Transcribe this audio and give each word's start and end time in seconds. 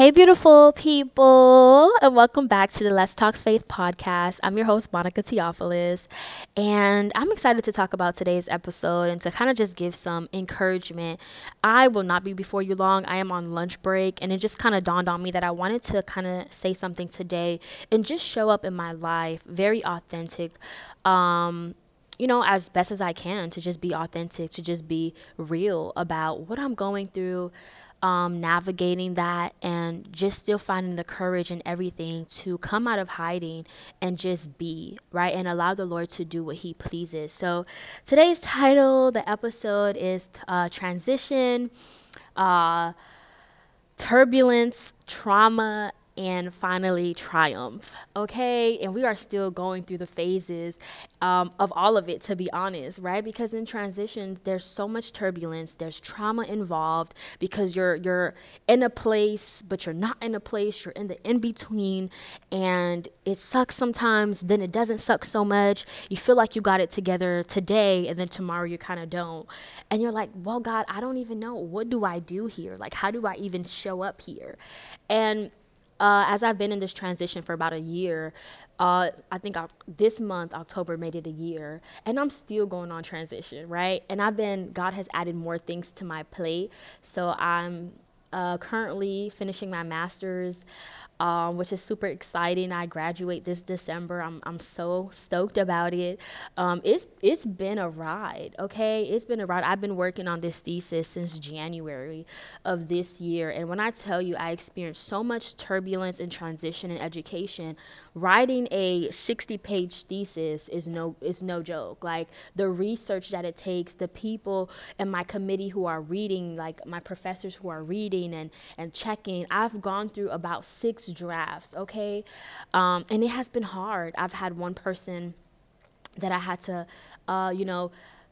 Hey, 0.00 0.12
beautiful 0.12 0.72
people, 0.72 1.92
and 2.00 2.16
welcome 2.16 2.46
back 2.46 2.72
to 2.72 2.84
the 2.84 2.88
Let's 2.88 3.14
Talk 3.14 3.36
Faith 3.36 3.68
podcast. 3.68 4.40
I'm 4.42 4.56
your 4.56 4.64
host, 4.64 4.90
Monica 4.94 5.20
Theophilus, 5.22 6.08
and 6.56 7.12
I'm 7.14 7.30
excited 7.30 7.64
to 7.64 7.72
talk 7.72 7.92
about 7.92 8.16
today's 8.16 8.48
episode 8.48 9.10
and 9.10 9.20
to 9.20 9.30
kind 9.30 9.50
of 9.50 9.58
just 9.58 9.76
give 9.76 9.94
some 9.94 10.30
encouragement. 10.32 11.20
I 11.62 11.88
will 11.88 12.02
not 12.02 12.24
be 12.24 12.32
before 12.32 12.62
you 12.62 12.76
long. 12.76 13.04
I 13.04 13.18
am 13.18 13.30
on 13.30 13.52
lunch 13.52 13.82
break, 13.82 14.22
and 14.22 14.32
it 14.32 14.38
just 14.38 14.58
kind 14.58 14.74
of 14.74 14.84
dawned 14.84 15.10
on 15.10 15.22
me 15.22 15.32
that 15.32 15.44
I 15.44 15.50
wanted 15.50 15.82
to 15.82 16.02
kind 16.02 16.26
of 16.26 16.50
say 16.50 16.72
something 16.72 17.08
today 17.08 17.60
and 17.92 18.02
just 18.02 18.24
show 18.24 18.48
up 18.48 18.64
in 18.64 18.72
my 18.72 18.92
life 18.92 19.42
very 19.44 19.84
authentic. 19.84 20.52
Um, 21.04 21.74
you 22.18 22.26
know, 22.26 22.42
as 22.42 22.70
best 22.70 22.90
as 22.90 23.02
I 23.02 23.12
can 23.12 23.50
to 23.50 23.60
just 23.60 23.82
be 23.82 23.94
authentic, 23.94 24.50
to 24.52 24.62
just 24.62 24.88
be 24.88 25.12
real 25.36 25.92
about 25.94 26.48
what 26.48 26.58
I'm 26.58 26.74
going 26.74 27.08
through, 27.08 27.50
um, 28.02 28.40
navigating 28.40 29.14
that 29.14 29.54
and 29.62 30.10
just 30.12 30.38
still 30.38 30.58
finding 30.58 30.96
the 30.96 31.04
courage 31.04 31.50
and 31.50 31.62
everything 31.66 32.24
to 32.26 32.58
come 32.58 32.86
out 32.86 32.98
of 32.98 33.08
hiding 33.08 33.66
and 34.00 34.18
just 34.18 34.56
be, 34.58 34.98
right? 35.12 35.34
And 35.34 35.46
allow 35.48 35.74
the 35.74 35.84
Lord 35.84 36.08
to 36.10 36.24
do 36.24 36.42
what 36.44 36.56
He 36.56 36.74
pleases. 36.74 37.32
So 37.32 37.66
today's 38.06 38.40
title, 38.40 39.10
the 39.12 39.28
episode 39.28 39.96
is 39.96 40.30
uh, 40.48 40.68
Transition, 40.70 41.70
uh, 42.36 42.92
Turbulence, 43.96 44.92
Trauma, 45.06 45.92
and 46.20 46.52
finally 46.52 47.14
triumph. 47.14 47.90
Okay, 48.14 48.78
and 48.80 48.92
we 48.92 49.04
are 49.04 49.14
still 49.14 49.50
going 49.50 49.84
through 49.84 49.96
the 49.98 50.06
phases 50.06 50.78
um, 51.22 51.50
of 51.58 51.72
all 51.74 51.96
of 51.96 52.10
it, 52.10 52.20
to 52.24 52.36
be 52.36 52.52
honest, 52.52 52.98
right? 52.98 53.24
Because 53.24 53.54
in 53.54 53.64
transition, 53.64 54.38
there's 54.44 54.64
so 54.64 54.86
much 54.86 55.12
turbulence, 55.12 55.76
there's 55.76 55.98
trauma 55.98 56.42
involved 56.42 57.14
because 57.38 57.74
you're 57.74 57.94
you're 57.96 58.34
in 58.68 58.82
a 58.82 58.90
place, 58.90 59.62
but 59.66 59.86
you're 59.86 59.94
not 59.94 60.18
in 60.22 60.34
a 60.34 60.40
place. 60.40 60.84
You're 60.84 60.92
in 60.92 61.06
the 61.08 61.18
in 61.28 61.38
between, 61.38 62.10
and 62.52 63.08
it 63.24 63.38
sucks 63.38 63.74
sometimes. 63.74 64.40
Then 64.40 64.60
it 64.60 64.72
doesn't 64.72 64.98
suck 64.98 65.24
so 65.24 65.42
much. 65.42 65.86
You 66.10 66.18
feel 66.18 66.36
like 66.36 66.54
you 66.54 66.60
got 66.60 66.80
it 66.82 66.90
together 66.90 67.44
today, 67.44 68.08
and 68.08 68.18
then 68.18 68.28
tomorrow 68.28 68.64
you 68.64 68.76
kind 68.76 69.00
of 69.00 69.08
don't, 69.08 69.46
and 69.90 70.02
you're 70.02 70.12
like, 70.12 70.28
well, 70.34 70.60
God, 70.60 70.84
I 70.88 71.00
don't 71.00 71.16
even 71.16 71.38
know 71.40 71.54
what 71.54 71.88
do 71.88 72.04
I 72.04 72.18
do 72.18 72.46
here. 72.46 72.76
Like, 72.76 72.92
how 72.92 73.10
do 73.10 73.26
I 73.26 73.36
even 73.36 73.64
show 73.64 74.02
up 74.02 74.20
here? 74.20 74.58
And 75.08 75.50
uh, 76.00 76.24
as 76.28 76.42
I've 76.42 76.58
been 76.58 76.72
in 76.72 76.80
this 76.80 76.92
transition 76.92 77.42
for 77.42 77.52
about 77.52 77.74
a 77.74 77.78
year, 77.78 78.32
uh, 78.80 79.10
I 79.30 79.38
think 79.38 79.56
I'll, 79.56 79.70
this 79.98 80.20
month, 80.20 80.54
October, 80.54 80.96
made 80.96 81.14
it 81.14 81.26
a 81.26 81.30
year, 81.30 81.82
and 82.06 82.18
I'm 82.18 82.30
still 82.30 82.66
going 82.66 82.90
on 82.90 83.02
transition, 83.04 83.68
right? 83.68 84.02
And 84.08 84.22
I've 84.22 84.36
been, 84.36 84.72
God 84.72 84.94
has 84.94 85.08
added 85.14 85.36
more 85.36 85.58
things 85.58 85.92
to 85.92 86.04
my 86.06 86.22
plate. 86.24 86.72
So 87.02 87.34
I'm 87.38 87.92
uh, 88.32 88.58
currently 88.58 89.30
finishing 89.36 89.70
my 89.70 89.82
master's 89.82 90.60
um, 91.20 91.56
which 91.56 91.72
is 91.72 91.82
super 91.82 92.06
exciting. 92.06 92.72
I 92.72 92.86
graduate 92.86 93.44
this 93.44 93.62
December. 93.62 94.22
I'm, 94.22 94.40
I'm 94.44 94.58
so 94.58 95.10
stoked 95.14 95.58
about 95.58 95.94
it. 95.94 96.18
Um, 96.56 96.80
it's 96.84 97.06
it's 97.22 97.46
been 97.46 97.78
a 97.78 97.88
ride, 97.88 98.56
okay? 98.58 99.04
It's 99.04 99.26
been 99.26 99.40
a 99.40 99.46
ride. 99.46 99.64
I've 99.64 99.80
been 99.80 99.96
working 99.96 100.28
on 100.28 100.40
this 100.40 100.58
thesis 100.60 101.08
since 101.08 101.38
January 101.38 102.26
of 102.64 102.88
this 102.88 103.20
year, 103.20 103.50
and 103.50 103.68
when 103.68 103.80
I 103.80 103.90
tell 103.90 104.20
you 104.22 104.36
I 104.36 104.50
experienced 104.50 105.04
so 105.04 105.22
much 105.22 105.56
turbulence 105.56 106.20
and 106.20 106.32
transition 106.32 106.90
in 106.90 106.98
education, 106.98 107.76
writing 108.14 108.66
a 108.70 109.08
60-page 109.10 110.04
thesis 110.04 110.68
is 110.68 110.86
no 110.88 111.14
is 111.20 111.42
no 111.42 111.62
joke. 111.62 112.02
Like 112.04 112.28
the 112.56 112.68
research 112.68 113.30
that 113.30 113.44
it 113.44 113.56
takes, 113.56 113.94
the 113.94 114.08
people 114.08 114.70
in 114.98 115.10
my 115.10 115.22
committee 115.24 115.68
who 115.68 115.86
are 115.86 116.00
reading, 116.00 116.56
like 116.56 116.84
my 116.86 117.00
professors 117.00 117.54
who 117.54 117.68
are 117.68 117.82
reading 117.82 118.34
and 118.34 118.50
and 118.78 118.92
checking. 118.92 119.46
I've 119.50 119.80
gone 119.80 120.08
through 120.08 120.30
about 120.30 120.64
six 120.64 121.08
drafts, 121.12 121.74
okay? 121.74 122.24
Um, 122.74 123.04
and 123.10 123.22
it 123.22 123.28
has 123.28 123.48
been 123.48 123.62
hard. 123.62 124.14
I've 124.18 124.32
had 124.32 124.56
one 124.56 124.74
person 124.74 125.34
that 126.18 126.32
I 126.32 126.38
had 126.38 126.60
to, 126.62 126.86
uh, 127.28 127.52
you 127.54 127.64
know, 127.64 127.90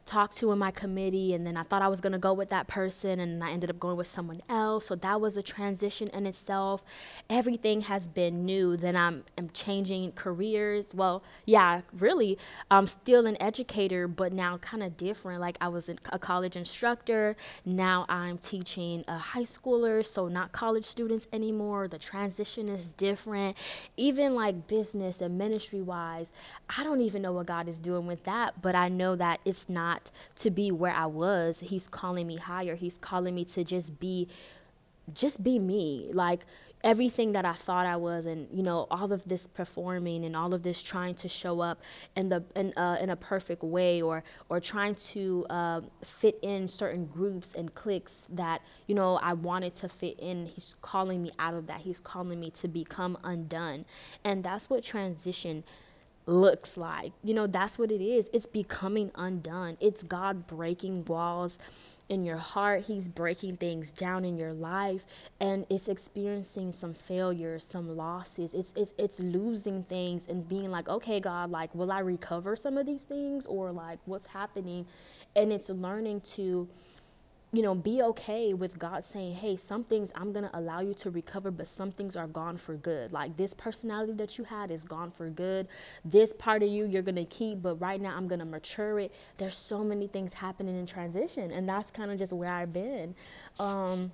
talk 0.08 0.34
to 0.36 0.50
in 0.52 0.58
my 0.58 0.70
committee 0.70 1.34
and 1.34 1.46
then 1.46 1.56
I 1.56 1.62
thought 1.64 1.82
I 1.82 1.88
was 1.88 2.00
going 2.00 2.12
to 2.12 2.18
go 2.18 2.32
with 2.32 2.50
that 2.50 2.66
person 2.66 3.20
and 3.20 3.44
I 3.44 3.50
ended 3.50 3.70
up 3.70 3.78
going 3.78 3.96
with 3.96 4.08
someone 4.08 4.42
else. 4.48 4.86
So 4.86 4.94
that 4.96 5.20
was 5.20 5.36
a 5.36 5.42
transition 5.42 6.08
in 6.14 6.26
itself. 6.26 6.82
Everything 7.30 7.80
has 7.82 8.06
been 8.06 8.44
new. 8.44 8.76
Then 8.76 8.96
I'm, 8.96 9.24
I'm 9.36 9.50
changing 9.50 10.12
careers. 10.12 10.86
Well, 10.94 11.22
yeah, 11.44 11.82
really, 11.98 12.38
I'm 12.70 12.86
still 12.86 13.26
an 13.26 13.40
educator, 13.40 14.08
but 14.08 14.32
now 14.32 14.56
kind 14.58 14.82
of 14.82 14.96
different. 14.96 15.40
Like 15.40 15.58
I 15.60 15.68
was 15.68 15.88
a 16.10 16.18
college 16.18 16.56
instructor. 16.56 17.36
Now 17.66 18.06
I'm 18.08 18.38
teaching 18.38 19.04
a 19.08 19.18
high 19.18 19.42
schooler, 19.42 20.04
so 20.04 20.28
not 20.28 20.52
college 20.52 20.84
students 20.86 21.26
anymore. 21.32 21.88
The 21.88 21.98
transition 21.98 22.68
is 22.68 22.84
different. 22.94 23.56
Even 23.96 24.34
like 24.34 24.66
business 24.66 25.20
and 25.20 25.36
ministry 25.38 25.82
wise, 25.82 26.30
I 26.76 26.82
don't 26.84 27.00
even 27.02 27.22
know 27.22 27.32
what 27.32 27.46
God 27.46 27.68
is 27.68 27.78
doing 27.78 28.06
with 28.06 28.24
that, 28.24 28.60
but 28.62 28.74
I 28.74 28.88
know 28.88 29.16
that 29.16 29.40
it's 29.44 29.68
not 29.68 29.97
not 29.98 30.10
to 30.36 30.50
be 30.50 30.70
where 30.70 30.92
I 30.92 31.06
was. 31.06 31.58
He's 31.60 31.88
calling 31.88 32.26
me 32.26 32.36
higher. 32.36 32.74
He's 32.74 32.98
calling 32.98 33.34
me 33.34 33.44
to 33.46 33.64
just 33.64 33.98
be 33.98 34.28
just 35.14 35.42
be 35.42 35.58
me. 35.58 36.10
Like 36.12 36.44
everything 36.84 37.32
that 37.32 37.44
I 37.44 37.54
thought 37.54 37.86
I 37.86 37.96
was 37.96 38.24
and 38.26 38.46
you 38.52 38.62
know 38.62 38.86
all 38.92 39.12
of 39.12 39.24
this 39.28 39.48
performing 39.48 40.24
and 40.24 40.36
all 40.36 40.54
of 40.54 40.62
this 40.62 40.80
trying 40.80 41.16
to 41.16 41.28
show 41.28 41.60
up 41.60 41.80
in 42.14 42.28
the 42.28 42.44
in, 42.54 42.72
uh, 42.76 42.98
in 43.00 43.10
a 43.10 43.16
perfect 43.16 43.64
way 43.64 44.00
or 44.00 44.22
or 44.48 44.60
trying 44.60 44.94
to 44.94 45.44
uh, 45.50 45.80
fit 46.04 46.38
in 46.42 46.68
certain 46.68 47.06
groups 47.06 47.56
and 47.56 47.74
cliques 47.74 48.26
that 48.28 48.62
you 48.86 48.94
know 48.94 49.16
I 49.16 49.32
wanted 49.32 49.74
to 49.74 49.88
fit 49.88 50.20
in 50.20 50.46
he's 50.46 50.76
calling 50.80 51.20
me 51.20 51.32
out 51.40 51.54
of 51.54 51.66
that 51.66 51.80
he's 51.80 51.98
calling 51.98 52.38
me 52.38 52.50
to 52.52 52.68
become 52.68 53.18
undone 53.24 53.84
and 54.22 54.44
that's 54.44 54.70
what 54.70 54.84
transition 54.84 55.64
looks 56.28 56.76
like. 56.76 57.12
You 57.24 57.34
know, 57.34 57.46
that's 57.46 57.78
what 57.78 57.90
it 57.90 58.00
is. 58.02 58.30
It's 58.32 58.46
becoming 58.46 59.10
undone. 59.16 59.76
It's 59.80 60.02
God 60.04 60.46
breaking 60.46 61.04
walls 61.06 61.58
in 62.08 62.24
your 62.24 62.36
heart. 62.36 62.82
He's 62.82 63.08
breaking 63.08 63.56
things 63.56 63.92
down 63.92 64.24
in 64.24 64.36
your 64.38 64.52
life 64.52 65.06
and 65.40 65.66
it's 65.70 65.88
experiencing 65.88 66.72
some 66.72 66.94
failures, 66.94 67.64
some 67.64 67.96
losses. 67.96 68.54
It's 68.54 68.72
it's 68.76 68.94
it's 68.98 69.20
losing 69.20 69.82
things 69.84 70.28
and 70.28 70.48
being 70.48 70.70
like, 70.70 70.88
"Okay, 70.88 71.20
God, 71.20 71.50
like 71.50 71.74
will 71.74 71.92
I 71.92 72.00
recover 72.00 72.56
some 72.56 72.78
of 72.78 72.86
these 72.86 73.02
things 73.02 73.46
or 73.46 73.72
like 73.72 73.98
what's 74.06 74.26
happening?" 74.26 74.86
And 75.36 75.52
it's 75.52 75.70
learning 75.70 76.22
to 76.36 76.68
you 77.52 77.62
know, 77.62 77.74
be 77.74 78.02
okay 78.02 78.52
with 78.52 78.78
God 78.78 79.06
saying, 79.06 79.34
hey, 79.34 79.56
some 79.56 79.82
things 79.82 80.10
I'm 80.14 80.32
going 80.32 80.44
to 80.44 80.58
allow 80.58 80.80
you 80.80 80.92
to 80.94 81.10
recover, 81.10 81.50
but 81.50 81.66
some 81.66 81.90
things 81.90 82.14
are 82.14 82.26
gone 82.26 82.58
for 82.58 82.74
good. 82.76 83.12
Like 83.12 83.36
this 83.38 83.54
personality 83.54 84.12
that 84.14 84.36
you 84.36 84.44
had 84.44 84.70
is 84.70 84.84
gone 84.84 85.10
for 85.10 85.30
good. 85.30 85.66
This 86.04 86.34
part 86.34 86.62
of 86.62 86.68
you, 86.68 86.84
you're 86.84 87.02
going 87.02 87.14
to 87.14 87.24
keep, 87.24 87.62
but 87.62 87.76
right 87.76 88.00
now 88.00 88.14
I'm 88.14 88.28
going 88.28 88.40
to 88.40 88.44
mature 88.44 88.98
it. 89.00 89.14
There's 89.38 89.56
so 89.56 89.82
many 89.82 90.08
things 90.08 90.34
happening 90.34 90.78
in 90.78 90.84
transition. 90.84 91.50
And 91.50 91.66
that's 91.66 91.90
kind 91.90 92.10
of 92.10 92.18
just 92.18 92.34
where 92.34 92.52
I've 92.52 92.72
been. 92.72 93.14
Um, 93.58 94.10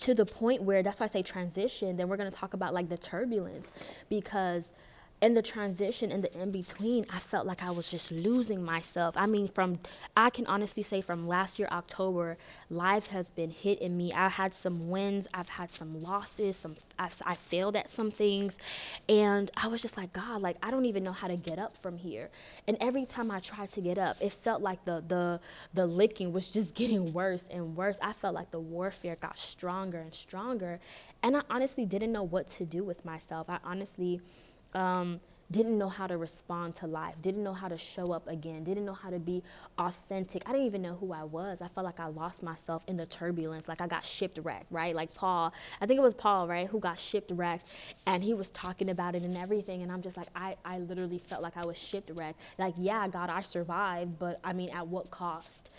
to 0.00 0.14
the 0.14 0.26
point 0.26 0.62
where 0.62 0.82
that's 0.82 1.00
why 1.00 1.04
I 1.04 1.08
say 1.08 1.22
transition, 1.22 1.96
then 1.96 2.08
we're 2.08 2.16
going 2.16 2.30
to 2.30 2.36
talk 2.36 2.54
about 2.54 2.74
like 2.74 2.88
the 2.88 2.98
turbulence 2.98 3.72
because 4.10 4.72
in 5.22 5.34
the 5.34 5.42
transition 5.42 6.12
in 6.12 6.20
the 6.20 6.42
in 6.42 6.50
between 6.50 7.06
i 7.10 7.18
felt 7.20 7.46
like 7.46 7.62
i 7.62 7.70
was 7.70 7.88
just 7.88 8.10
losing 8.12 8.62
myself. 8.62 9.16
I 9.16 9.26
mean 9.26 9.48
from 9.48 9.78
i 10.16 10.30
can 10.30 10.46
honestly 10.46 10.82
say 10.82 11.00
from 11.00 11.26
last 11.28 11.58
year 11.58 11.68
october 11.72 12.36
life 12.70 13.06
has 13.06 13.30
been 13.30 13.50
hitting 13.50 13.96
me. 13.96 14.12
I 14.12 14.28
had 14.28 14.54
some 14.54 14.88
wins 14.90 15.28
i've 15.32 15.48
had 15.48 15.70
some 15.70 16.02
losses 16.02 16.56
some 16.58 16.76
I've, 16.98 17.16
i 17.24 17.36
failed 17.36 17.76
at 17.76 17.90
some 17.90 18.10
things 18.10 18.58
and 19.08 19.50
i 19.56 19.68
was 19.68 19.80
just 19.82 19.96
like 19.96 20.12
god 20.12 20.42
like 20.42 20.56
i 20.62 20.70
don't 20.70 20.86
even 20.86 21.04
know 21.04 21.12
how 21.12 21.28
to 21.28 21.36
get 21.36 21.58
up 21.58 21.76
from 21.78 21.96
here. 21.96 22.30
And 22.68 22.76
every 22.80 23.06
time 23.06 23.30
i 23.30 23.40
tried 23.40 23.70
to 23.72 23.80
get 23.80 23.98
up 23.98 24.16
it 24.20 24.32
felt 24.32 24.62
like 24.62 24.84
the 24.84 25.04
the 25.06 25.40
the 25.74 25.86
licking 25.86 26.32
was 26.32 26.50
just 26.50 26.74
getting 26.82 27.12
worse 27.12 27.46
and 27.50 27.76
worse. 27.76 27.98
I 28.02 28.12
felt 28.12 28.34
like 28.34 28.50
the 28.50 28.60
warfare 28.60 29.16
got 29.16 29.38
stronger 29.38 30.00
and 30.00 30.14
stronger 30.14 30.80
and 31.22 31.36
i 31.36 31.42
honestly 31.50 31.86
didn't 31.86 32.12
know 32.12 32.24
what 32.24 32.48
to 32.50 32.64
do 32.66 32.84
with 32.84 33.04
myself. 33.04 33.48
I 33.48 33.58
honestly 33.64 34.20
um, 34.74 35.20
didn't 35.50 35.76
know 35.76 35.88
how 35.88 36.06
to 36.06 36.16
respond 36.16 36.74
to 36.76 36.86
life, 36.86 37.14
didn't 37.20 37.42
know 37.44 37.52
how 37.52 37.68
to 37.68 37.76
show 37.76 38.06
up 38.12 38.26
again, 38.28 38.64
didn't 38.64 38.86
know 38.86 38.94
how 38.94 39.10
to 39.10 39.18
be 39.18 39.42
authentic. 39.78 40.42
I 40.46 40.52
didn't 40.52 40.66
even 40.66 40.82
know 40.82 40.94
who 40.94 41.12
I 41.12 41.24
was. 41.24 41.60
I 41.60 41.68
felt 41.68 41.84
like 41.84 42.00
I 42.00 42.06
lost 42.06 42.42
myself 42.42 42.82
in 42.88 42.96
the 42.96 43.06
turbulence, 43.06 43.68
like 43.68 43.82
I 43.82 43.86
got 43.86 44.04
shipwrecked, 44.04 44.66
right? 44.70 44.94
Like 44.94 45.14
Paul, 45.14 45.52
I 45.80 45.86
think 45.86 45.98
it 45.98 46.02
was 46.02 46.14
Paul, 46.14 46.48
right, 46.48 46.66
who 46.68 46.80
got 46.80 46.98
shipwrecked 46.98 47.76
and 48.06 48.22
he 48.22 48.34
was 48.34 48.50
talking 48.50 48.90
about 48.90 49.14
it 49.14 49.24
and 49.24 49.36
everything. 49.36 49.82
And 49.82 49.92
I'm 49.92 50.02
just 50.02 50.16
like, 50.16 50.28
I, 50.34 50.56
I 50.64 50.78
literally 50.78 51.18
felt 51.18 51.42
like 51.42 51.56
I 51.58 51.66
was 51.66 51.76
shipwrecked. 51.76 52.40
Like, 52.58 52.74
yeah, 52.78 53.06
God, 53.08 53.28
I 53.30 53.42
survived, 53.42 54.18
but 54.18 54.40
I 54.44 54.54
mean, 54.54 54.70
at 54.70 54.86
what 54.88 55.10
cost? 55.10 55.70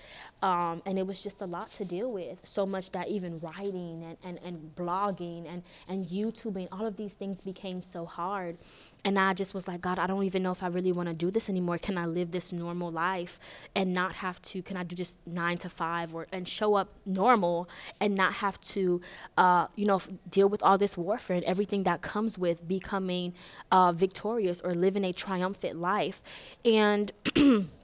Um, 0.42 0.82
and 0.86 1.00
it 1.00 1.08
was 1.08 1.24
just 1.24 1.42
a 1.42 1.46
lot 1.46 1.72
to 1.74 1.86
deal 1.86 2.12
with. 2.12 2.40
So 2.44 2.66
much 2.66 2.92
that 2.92 3.08
even 3.08 3.40
writing 3.40 4.04
and, 4.04 4.18
and, 4.24 4.40
and 4.46 4.76
blogging 4.76 5.46
and, 5.52 5.64
and 5.88 6.06
YouTubing, 6.06 6.68
all 6.72 6.86
of 6.86 6.98
these 6.98 7.14
things 7.14 7.42
became 7.42 7.82
so 7.82 8.06
hard. 8.06 8.58
And 9.06 9.20
I 9.20 9.34
just 9.34 9.54
was 9.54 9.68
like, 9.68 9.82
God, 9.82 10.00
I 10.00 10.08
don't 10.08 10.24
even 10.24 10.44
know 10.44 10.52
if 10.52 10.64
I 10.64 10.68
really 10.68 10.92
want 10.94 11.10
to 11.10 11.16
do 11.16 11.30
this 11.30 11.50
anymore. 11.50 11.78
Can 11.78 11.98
I 11.98 12.06
live 12.06 12.32
this 12.32 12.54
normal 12.54 12.90
life 12.90 13.40
and 13.76 13.94
not 13.94 14.14
have 14.14 14.42
to? 14.44 14.62
Can 14.62 14.78
I 14.78 14.84
do 14.84 14.96
just 14.96 15.18
nine 15.28 15.58
to 15.60 15.70
five 15.70 16.16
or 16.16 16.28
and 16.32 16.48
show 16.48 16.76
up 16.76 16.90
normal 17.06 17.70
and 18.00 18.16
not 18.16 18.34
have 18.34 18.60
to, 18.62 19.02
uh, 19.38 19.68
you 19.76 19.86
know, 19.86 20.02
deal 20.30 20.48
with 20.48 20.64
all 20.64 20.78
this 20.78 20.98
warfare 20.98 21.36
and 21.36 21.46
everything 21.46 21.84
that 21.84 22.02
comes 22.02 22.38
with 22.38 22.66
becoming 22.66 23.34
uh, 23.72 23.92
victorious 23.92 24.62
or 24.62 24.74
living 24.74 25.04
a 25.04 25.12
triumphant 25.14 25.78
life? 25.80 26.22
And 26.64 27.12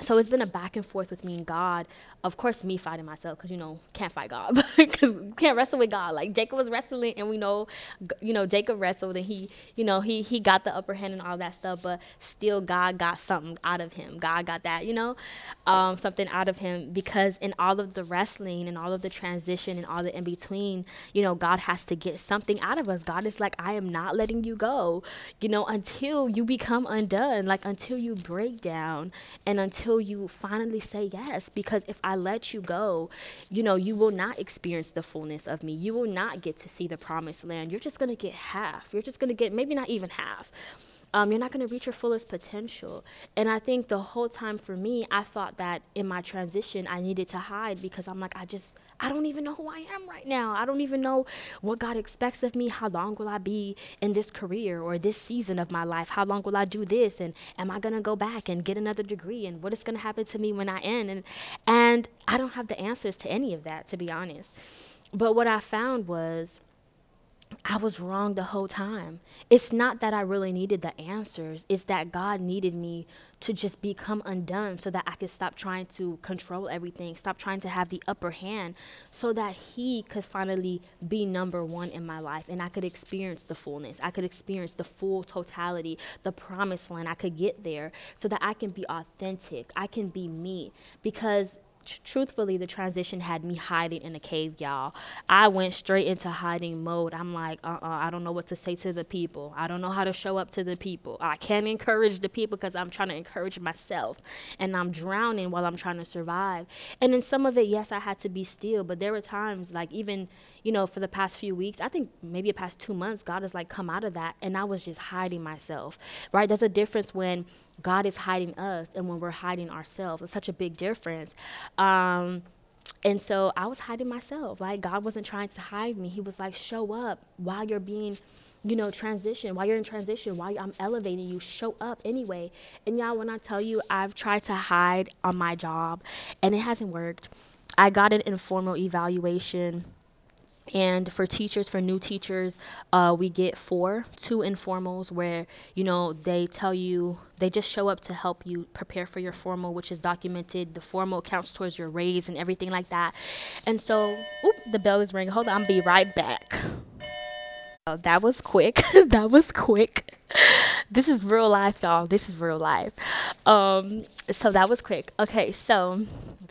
so 0.00 0.18
it's 0.18 0.28
been 0.28 0.42
a 0.42 0.46
back 0.46 0.76
and 0.76 0.86
forth 0.86 1.10
with 1.10 1.24
me 1.24 1.36
and 1.38 1.46
God. 1.46 1.86
Of 2.24 2.36
course, 2.36 2.64
me 2.64 2.76
fighting 2.76 3.04
myself 3.06 3.38
because 3.38 3.50
you 3.50 3.56
know 3.56 3.80
can't 3.92 4.12
fight 4.12 4.30
God 4.30 4.62
because 4.76 5.14
can't 5.36 5.56
wrestle 5.56 5.78
with 5.78 5.90
God. 5.90 6.14
Like 6.14 6.32
Jacob 6.34 6.58
was 6.58 6.70
wrestling, 6.70 7.14
and 7.16 7.28
we 7.28 7.36
know, 7.38 7.66
you 8.20 8.32
know, 8.32 8.46
Jacob 8.46 8.80
wrestled 8.80 9.16
and 9.16 9.24
he, 9.24 9.50
you 9.76 9.84
know, 9.84 10.00
he 10.00 10.22
he 10.22 10.40
got 10.40 10.64
the 10.64 10.74
upper 10.74 10.94
hand 10.94 11.12
and 11.12 11.22
all 11.22 11.38
that 11.38 11.54
stuff. 11.54 11.80
But 11.82 12.00
still, 12.18 12.60
God 12.60 12.98
got 12.98 13.18
something 13.18 13.58
out 13.64 13.80
of 13.80 13.92
him. 13.92 14.18
God 14.18 14.46
got 14.46 14.62
that, 14.64 14.86
you 14.86 14.94
know, 14.94 15.16
um, 15.66 15.96
something 15.98 16.28
out 16.28 16.48
of 16.48 16.58
him 16.58 16.90
because 16.92 17.36
in 17.38 17.54
all 17.58 17.80
of 17.80 17.94
the 17.94 18.04
wrestling 18.04 18.68
and 18.68 18.76
all 18.78 18.92
of 18.92 19.02
the 19.02 19.08
transition 19.10 19.76
and 19.76 19.86
all 19.86 20.02
the 20.02 20.16
in 20.16 20.24
between, 20.24 20.84
you 21.12 21.22
know, 21.22 21.34
God 21.34 21.58
has 21.58 21.84
to 21.86 21.96
get 21.96 22.18
something 22.20 22.60
out 22.60 22.78
of 22.78 22.88
us. 22.88 23.02
God 23.02 23.26
is 23.26 23.40
like, 23.40 23.54
I 23.58 23.74
am 23.74 23.88
not 23.90 24.16
letting 24.16 24.44
you 24.44 24.56
go, 24.56 25.02
you 25.40 25.48
know, 25.48 25.64
until 25.66 26.28
you 26.28 26.44
become 26.44 26.86
undone, 26.88 27.46
like 27.46 27.64
until 27.64 27.98
you 27.98 28.14
break 28.14 28.60
down 28.60 29.12
and 29.46 29.60
until 29.60 29.87
until 29.88 30.00
you 30.00 30.28
finally 30.28 30.80
say 30.80 31.08
yes. 31.10 31.48
Because 31.48 31.84
if 31.88 31.98
I 32.04 32.16
let 32.16 32.52
you 32.52 32.60
go, 32.60 33.08
you 33.50 33.62
know, 33.62 33.76
you 33.76 33.96
will 33.96 34.10
not 34.10 34.38
experience 34.38 34.90
the 34.90 35.02
fullness 35.02 35.46
of 35.46 35.62
me. 35.62 35.72
You 35.72 35.94
will 35.94 36.10
not 36.12 36.42
get 36.42 36.58
to 36.58 36.68
see 36.68 36.88
the 36.88 36.98
promised 36.98 37.44
land. 37.46 37.72
You're 37.72 37.80
just 37.80 37.98
going 37.98 38.10
to 38.10 38.16
get 38.16 38.34
half. 38.34 38.92
You're 38.92 39.00
just 39.02 39.18
going 39.18 39.28
to 39.28 39.34
get 39.34 39.52
maybe 39.52 39.74
not 39.74 39.88
even 39.88 40.10
half 40.10 40.52
um, 41.14 41.30
you're 41.30 41.40
not 41.40 41.52
going 41.52 41.66
to 41.66 41.72
reach 41.72 41.86
your 41.86 41.92
fullest 41.92 42.28
potential. 42.28 43.04
And 43.36 43.48
I 43.48 43.58
think 43.58 43.88
the 43.88 43.98
whole 43.98 44.28
time 44.28 44.58
for 44.58 44.76
me, 44.76 45.06
I 45.10 45.22
thought 45.22 45.56
that 45.58 45.82
in 45.94 46.06
my 46.06 46.20
transition, 46.20 46.86
I 46.88 47.00
needed 47.00 47.28
to 47.28 47.38
hide 47.38 47.80
because 47.80 48.08
I'm 48.08 48.20
like, 48.20 48.34
I 48.36 48.44
just, 48.44 48.76
I 49.00 49.08
don't 49.08 49.26
even 49.26 49.44
know 49.44 49.54
who 49.54 49.68
I 49.68 49.78
am 49.94 50.08
right 50.08 50.26
now. 50.26 50.52
I 50.52 50.66
don't 50.66 50.80
even 50.82 51.00
know 51.00 51.26
what 51.62 51.78
God 51.78 51.96
expects 51.96 52.42
of 52.42 52.54
me. 52.54 52.68
How 52.68 52.88
long 52.88 53.14
will 53.14 53.28
I 53.28 53.38
be 53.38 53.76
in 54.00 54.12
this 54.12 54.30
career 54.30 54.80
or 54.82 54.98
this 54.98 55.16
season 55.16 55.58
of 55.58 55.70
my 55.70 55.84
life? 55.84 56.08
How 56.08 56.24
long 56.24 56.42
will 56.42 56.56
I 56.56 56.64
do 56.66 56.84
this? 56.84 57.20
And 57.20 57.34
am 57.58 57.70
I 57.70 57.80
going 57.80 57.94
to 57.94 58.00
go 58.00 58.16
back 58.16 58.48
and 58.48 58.64
get 58.64 58.76
another 58.76 59.02
degree? 59.02 59.46
And 59.46 59.62
what 59.62 59.72
is 59.72 59.82
going 59.82 59.96
to 59.96 60.02
happen 60.02 60.24
to 60.26 60.38
me 60.38 60.52
when 60.52 60.68
I 60.68 60.78
end? 60.80 61.10
And, 61.10 61.24
and 61.66 62.08
I 62.26 62.36
don't 62.36 62.52
have 62.52 62.68
the 62.68 62.78
answers 62.78 63.16
to 63.18 63.30
any 63.30 63.54
of 63.54 63.64
that, 63.64 63.88
to 63.88 63.96
be 63.96 64.10
honest. 64.10 64.50
But 65.12 65.34
what 65.34 65.46
I 65.46 65.60
found 65.60 66.06
was, 66.06 66.60
I 67.70 67.76
was 67.76 68.00
wrong 68.00 68.32
the 68.32 68.42
whole 68.42 68.66
time. 68.66 69.20
It's 69.50 69.74
not 69.74 70.00
that 70.00 70.14
I 70.14 70.22
really 70.22 70.52
needed 70.52 70.80
the 70.80 70.98
answers, 70.98 71.66
it's 71.68 71.84
that 71.84 72.10
God 72.10 72.40
needed 72.40 72.74
me 72.74 73.06
to 73.40 73.52
just 73.52 73.82
become 73.82 74.22
undone 74.24 74.78
so 74.78 74.88
that 74.88 75.04
I 75.06 75.14
could 75.16 75.28
stop 75.28 75.54
trying 75.54 75.84
to 75.96 76.18
control 76.22 76.70
everything, 76.70 77.14
stop 77.14 77.36
trying 77.36 77.60
to 77.60 77.68
have 77.68 77.90
the 77.90 78.02
upper 78.08 78.30
hand, 78.30 78.74
so 79.10 79.34
that 79.34 79.52
He 79.52 80.02
could 80.08 80.24
finally 80.24 80.80
be 81.06 81.26
number 81.26 81.62
one 81.62 81.90
in 81.90 82.06
my 82.06 82.20
life 82.20 82.46
and 82.48 82.62
I 82.62 82.68
could 82.68 82.84
experience 82.84 83.44
the 83.44 83.54
fullness. 83.54 84.00
I 84.02 84.12
could 84.12 84.24
experience 84.24 84.72
the 84.72 84.84
full 84.84 85.22
totality, 85.22 85.98
the 86.22 86.32
promised 86.32 86.90
land. 86.90 87.06
I 87.06 87.14
could 87.14 87.36
get 87.36 87.62
there 87.62 87.92
so 88.16 88.28
that 88.28 88.40
I 88.42 88.54
can 88.54 88.70
be 88.70 88.86
authentic, 88.88 89.70
I 89.76 89.88
can 89.88 90.08
be 90.08 90.26
me. 90.26 90.72
Because 91.02 91.54
truthfully, 92.04 92.56
the 92.56 92.66
transition 92.66 93.20
had 93.20 93.44
me 93.44 93.54
hiding 93.54 94.02
in 94.02 94.14
a 94.14 94.20
cave, 94.20 94.54
y'all. 94.60 94.94
I 95.28 95.48
went 95.48 95.74
straight 95.74 96.06
into 96.06 96.28
hiding 96.30 96.82
mode. 96.84 97.14
I'm 97.14 97.34
like, 97.34 97.60
uh 97.64 97.78
uh 97.82 97.86
I 97.86 98.10
don't 98.10 98.24
know 98.24 98.32
what 98.32 98.46
to 98.48 98.56
say 98.56 98.74
to 98.76 98.92
the 98.92 99.04
people. 99.04 99.54
I 99.56 99.68
don't 99.68 99.80
know 99.80 99.90
how 99.90 100.04
to 100.04 100.12
show 100.12 100.36
up 100.38 100.50
to 100.52 100.64
the 100.64 100.76
people. 100.76 101.16
I 101.20 101.36
can't 101.36 101.66
encourage 101.66 102.20
the 102.20 102.28
people 102.28 102.56
because 102.56 102.74
I'm 102.76 102.90
trying 102.90 103.08
to 103.08 103.16
encourage 103.16 103.58
myself. 103.58 104.18
And 104.58 104.76
I'm 104.76 104.90
drowning 104.90 105.50
while 105.50 105.64
I'm 105.64 105.76
trying 105.76 105.98
to 105.98 106.04
survive. 106.04 106.66
And 107.00 107.14
in 107.14 107.22
some 107.22 107.46
of 107.46 107.58
it, 107.58 107.66
yes, 107.68 107.92
I 107.92 107.98
had 107.98 108.18
to 108.20 108.28
be 108.28 108.44
still. 108.44 108.84
But 108.84 109.00
there 109.00 109.12
were 109.12 109.20
times, 109.20 109.72
like, 109.72 109.92
even, 109.92 110.28
you 110.62 110.72
know, 110.72 110.86
for 110.86 111.00
the 111.00 111.08
past 111.08 111.36
few 111.36 111.54
weeks, 111.54 111.80
I 111.80 111.88
think 111.88 112.10
maybe 112.22 112.50
the 112.50 112.54
past 112.54 112.78
two 112.80 112.94
months, 112.94 113.22
God 113.22 113.42
has, 113.42 113.54
like, 113.54 113.68
come 113.68 113.90
out 113.90 114.04
of 114.04 114.14
that. 114.14 114.36
And 114.42 114.56
I 114.56 114.64
was 114.64 114.84
just 114.84 114.98
hiding 115.00 115.42
myself, 115.42 115.98
right? 116.32 116.48
There's 116.48 116.62
a 116.62 116.68
difference 116.68 117.14
when 117.14 117.46
God 117.82 118.06
is 118.06 118.16
hiding 118.16 118.58
us 118.58 118.88
and 118.94 119.08
when 119.08 119.20
we're 119.20 119.30
hiding 119.30 119.70
ourselves. 119.70 120.22
It's 120.22 120.32
such 120.32 120.48
a 120.48 120.52
big 120.52 120.76
difference. 120.76 121.34
Um, 121.78 122.42
and 123.04 123.20
so 123.20 123.52
I 123.56 123.66
was 123.66 123.78
hiding 123.78 124.08
myself. 124.08 124.60
Like 124.60 124.80
God 124.80 125.04
wasn't 125.04 125.26
trying 125.26 125.48
to 125.48 125.60
hide 125.60 125.96
me. 125.96 126.08
He 126.08 126.20
was 126.20 126.38
like, 126.38 126.54
show 126.54 126.92
up 126.92 127.20
while 127.36 127.64
you're 127.64 127.80
being, 127.80 128.18
you 128.64 128.76
know, 128.76 128.90
transition. 128.90 129.54
While 129.54 129.66
you're 129.66 129.76
in 129.76 129.84
transition, 129.84 130.36
while 130.36 130.56
I'm 130.58 130.72
elevating 130.80 131.26
you, 131.26 131.38
show 131.40 131.76
up 131.80 132.00
anyway. 132.04 132.50
And 132.86 132.98
y'all, 132.98 133.16
when 133.16 133.30
I 133.30 133.38
tell 133.38 133.60
you, 133.60 133.80
I've 133.90 134.14
tried 134.14 134.44
to 134.44 134.54
hide 134.54 135.10
on 135.24 135.36
my 135.36 135.54
job, 135.54 136.02
and 136.42 136.54
it 136.54 136.58
hasn't 136.58 136.90
worked. 136.90 137.28
I 137.76 137.90
got 137.90 138.12
an 138.12 138.22
informal 138.26 138.76
evaluation 138.76 139.84
and 140.74 141.10
for 141.12 141.26
teachers 141.26 141.68
for 141.68 141.80
new 141.80 141.98
teachers 141.98 142.58
uh, 142.92 143.14
we 143.18 143.28
get 143.28 143.56
four 143.56 144.04
two 144.16 144.38
informals 144.38 145.10
where 145.10 145.46
you 145.74 145.84
know 145.84 146.12
they 146.12 146.46
tell 146.46 146.74
you 146.74 147.18
they 147.38 147.50
just 147.50 147.70
show 147.70 147.88
up 147.88 148.00
to 148.00 148.12
help 148.12 148.46
you 148.46 148.66
prepare 148.74 149.06
for 149.06 149.20
your 149.20 149.32
formal 149.32 149.74
which 149.74 149.92
is 149.92 150.00
documented. 150.00 150.74
The 150.74 150.80
formal 150.80 151.22
counts 151.22 151.52
towards 151.52 151.78
your 151.78 151.88
raise 151.88 152.28
and 152.28 152.36
everything 152.36 152.70
like 152.70 152.88
that. 152.88 153.14
And 153.66 153.80
so 153.80 154.18
oop 154.44 154.56
the 154.72 154.78
bell 154.78 155.00
is 155.00 155.14
ringing. 155.14 155.32
Hold 155.32 155.48
on 155.48 155.60
i'll 155.60 155.66
be 155.66 155.80
right 155.80 156.12
back. 156.14 156.54
Oh, 157.86 157.96
that 157.96 158.22
was 158.22 158.40
quick. 158.40 158.82
That 159.06 159.30
was 159.30 159.50
quick. 159.50 160.14
This 160.90 161.08
is 161.08 161.24
real 161.24 161.48
life 161.48 161.82
y'all. 161.82 162.06
This 162.06 162.28
is 162.28 162.36
real 162.36 162.58
life. 162.58 162.92
Um 163.46 164.04
so 164.30 164.52
that 164.52 164.68
was 164.68 164.80
quick. 164.80 165.12
Okay 165.18 165.52
so 165.52 166.04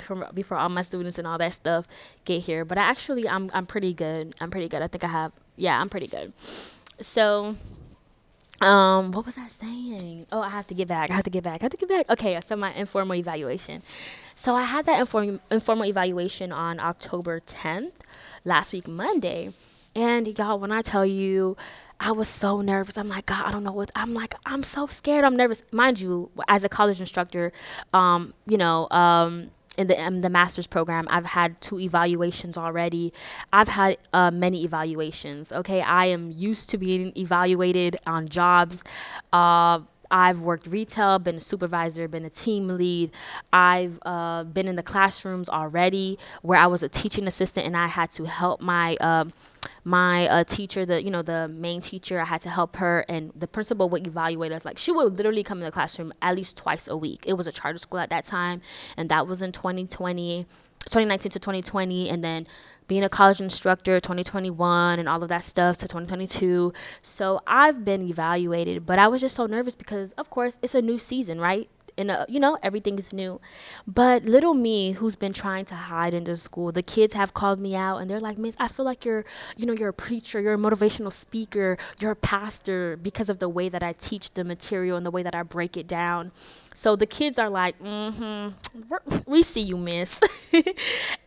before, 0.07 0.30
before 0.33 0.57
all 0.57 0.69
my 0.69 0.81
students 0.83 1.18
and 1.18 1.27
all 1.27 1.38
that 1.38 1.54
stuff 1.54 1.86
get 2.25 2.42
here. 2.42 2.65
But 2.65 2.77
I 2.77 2.83
actually 2.83 3.27
I'm 3.27 3.50
I'm 3.54 3.65
pretty 3.65 3.94
good. 3.94 4.36
I'm 4.39 4.51
pretty 4.51 4.68
good. 4.69 4.81
I 4.81 4.88
think 4.88 5.04
I 5.04 5.07
have 5.07 5.31
yeah, 5.56 5.80
I'm 5.80 5.89
pretty 5.89 6.07
good. 6.07 6.33
So 7.01 7.56
um 8.62 9.12
what 9.12 9.25
was 9.25 9.38
I 9.38 9.48
saying? 9.48 10.25
Oh, 10.31 10.42
I 10.42 10.50
have 10.50 10.68
to 10.68 10.74
get 10.74 10.88
back. 10.88 11.12
I 11.12 11.13
have 11.13 11.25
to 11.25 11.30
get 11.30 11.44
back. 11.44 11.62
I 11.62 11.65
have 11.65 11.71
to 11.71 11.77
get 11.77 11.89
back. 11.89 12.09
Okay, 12.09 12.39
so 12.45 12.56
my 12.56 12.74
informal 12.74 13.15
evaluation. 13.15 13.81
So 14.36 14.54
I 14.54 14.63
had 14.63 14.86
that 14.86 15.00
inform, 15.00 15.39
informal 15.50 15.86
evaluation 15.86 16.51
on 16.51 16.80
October 16.80 17.39
10th, 17.39 17.92
last 18.45 18.71
week 18.71 18.88
Monday. 18.88 19.50
And 19.95 20.27
y'all, 20.38 20.60
when 20.60 20.71
I 20.71 20.83
tell 20.83 21.06
you 21.06 21.57
I 22.00 22.12
was 22.12 22.30
so 22.30 22.62
nervous. 22.62 22.98
I'm 22.98 23.10
like, 23.10 23.25
God, 23.25 23.44
I 23.45 23.51
don't 23.51 23.63
know 23.63 23.71
what. 23.71 23.92
I'm 23.95 24.13
like, 24.13 24.36
I'm 24.45 24.63
so 24.63 24.88
scared. 24.88 25.25
I'm 25.25 25.36
nervous. 25.36 25.62
Mind 25.71 26.00
you, 26.00 26.30
as 26.48 26.63
a 26.63 26.69
college 26.69 27.00
instructor, 27.00 27.53
um, 27.94 28.33
you 28.45 28.57
know, 28.57 28.88
um, 28.92 29.50
in 29.77 29.88
the 29.88 30.01
um, 30.01 30.21
the 30.21 30.29
master's 30.29 30.68
program, 30.68 31.07
I've 31.09 31.25
had 31.25 31.59
two 31.62 31.79
evaluations 31.79 32.57
already. 32.57 33.13
I've 33.53 33.68
had 33.68 33.97
uh, 34.13 34.31
many 34.31 34.63
evaluations. 34.63 35.51
Okay, 35.51 35.81
I 35.81 36.07
am 36.07 36.31
used 36.31 36.69
to 36.71 36.77
being 36.77 37.13
evaluated 37.15 37.98
on 38.05 38.27
jobs. 38.27 38.84
Uh, 39.31 39.79
I've 40.09 40.39
worked 40.39 40.67
retail, 40.67 41.19
been 41.19 41.35
a 41.35 41.41
supervisor, 41.41 42.07
been 42.07 42.25
a 42.25 42.29
team 42.29 42.67
lead. 42.67 43.11
I've 43.51 43.99
uh, 44.03 44.43
been 44.43 44.67
in 44.67 44.75
the 44.75 44.83
classrooms 44.83 45.49
already 45.49 46.19
where 46.41 46.59
I 46.59 46.67
was 46.67 46.83
a 46.83 46.89
teaching 46.89 47.27
assistant 47.27 47.65
and 47.65 47.75
I 47.75 47.87
had 47.87 48.11
to 48.11 48.23
help 48.23 48.61
my 48.61 48.95
uh, 48.99 49.25
my 49.83 50.27
uh, 50.27 50.43
teacher, 50.43 50.85
the 50.85 51.01
you 51.01 51.09
know 51.09 51.21
the 51.21 51.47
main 51.47 51.81
teacher, 51.81 52.19
I 52.19 52.25
had 52.25 52.41
to 52.41 52.49
help 52.49 52.75
her, 52.77 53.05
and 53.07 53.31
the 53.35 53.47
principal 53.47 53.89
would 53.89 54.05
evaluate 54.05 54.51
us. 54.51 54.65
Like 54.65 54.77
she 54.77 54.91
would 54.91 55.17
literally 55.17 55.43
come 55.43 55.59
in 55.59 55.65
the 55.65 55.71
classroom 55.71 56.13
at 56.21 56.35
least 56.35 56.57
twice 56.57 56.87
a 56.87 56.97
week. 56.97 57.23
It 57.25 57.33
was 57.33 57.47
a 57.47 57.51
charter 57.51 57.79
school 57.79 57.99
at 57.99 58.09
that 58.09 58.25
time, 58.25 58.61
and 58.97 59.09
that 59.09 59.27
was 59.27 59.41
in 59.41 59.51
2020, 59.51 60.45
2019 60.79 61.31
to 61.31 61.39
2020, 61.39 62.09
and 62.09 62.23
then 62.23 62.47
being 62.88 63.03
a 63.03 63.10
college 63.10 63.41
instructor 63.41 64.00
2021 64.00 65.00
and 65.00 65.08
all 65.10 65.22
of 65.24 65.29
that 65.29 65.44
stuff 65.44 65.77
to 65.77 65.88
2022. 65.88 66.74
So 67.01 67.41
I've 67.48 67.84
been 67.86 68.01
evaluated, 68.08 68.86
but 68.86 69.00
I 69.00 69.08
was 69.08 69.22
just 69.22 69.36
so 69.36 69.46
nervous 69.46 69.75
because 69.75 70.12
of 70.13 70.29
course 70.29 70.58
it's 70.62 70.75
a 70.75 70.82
new 70.82 70.98
season, 71.00 71.39
right? 71.39 71.70
And 71.98 72.12
uh, 72.12 72.25
you 72.30 72.39
know 72.39 72.58
everything 72.63 72.98
is 73.00 73.13
new. 73.13 73.39
But 73.88 74.24
little 74.24 74.54
me 74.54 74.92
who's 74.92 75.16
been 75.16 75.34
trying 75.34 75.66
to 75.66 75.75
hide 75.75 76.13
in 76.13 76.24
the 76.24 76.38
school 76.38 76.72
the 76.72 76.84
kids 76.84 77.13
have 77.13 77.34
called 77.34 77.60
me 77.60 77.75
out 77.75 77.98
and 77.98 78.10
they're 78.10 78.20
like 78.20 78.38
miss 78.38 78.56
i 78.60 78.68
feel 78.68 78.86
like 78.86 79.06
you're 79.06 79.25
you 79.56 79.66
know 79.66 79.74
you're 79.74 79.89
a 79.89 79.94
preacher 79.94 80.39
you're 80.39 80.54
a 80.54 80.58
motivational 80.58 81.12
speaker 81.12 81.77
you're 82.00 82.12
a 82.12 82.16
pastor 82.16 82.98
because 82.98 83.30
of 83.30 83.39
the 83.39 83.50
way 83.50 83.70
that 83.70 83.84
i 83.84 83.94
teach 83.94 84.34
the 84.34 84.44
material 84.44 84.98
and 84.98 85.06
the 85.06 85.12
way 85.12 85.24
that 85.24 85.36
i 85.36 85.44
break 85.44 85.77
it 85.77 85.88
down. 85.88 86.32
So 86.75 86.96
the 86.96 87.08
kids 87.08 87.39
are 87.39 87.50
like 87.50 87.80
mm-hmm 87.82 88.50
we 89.25 89.44
see 89.44 89.62
you 89.62 89.77
miss. 89.77 90.22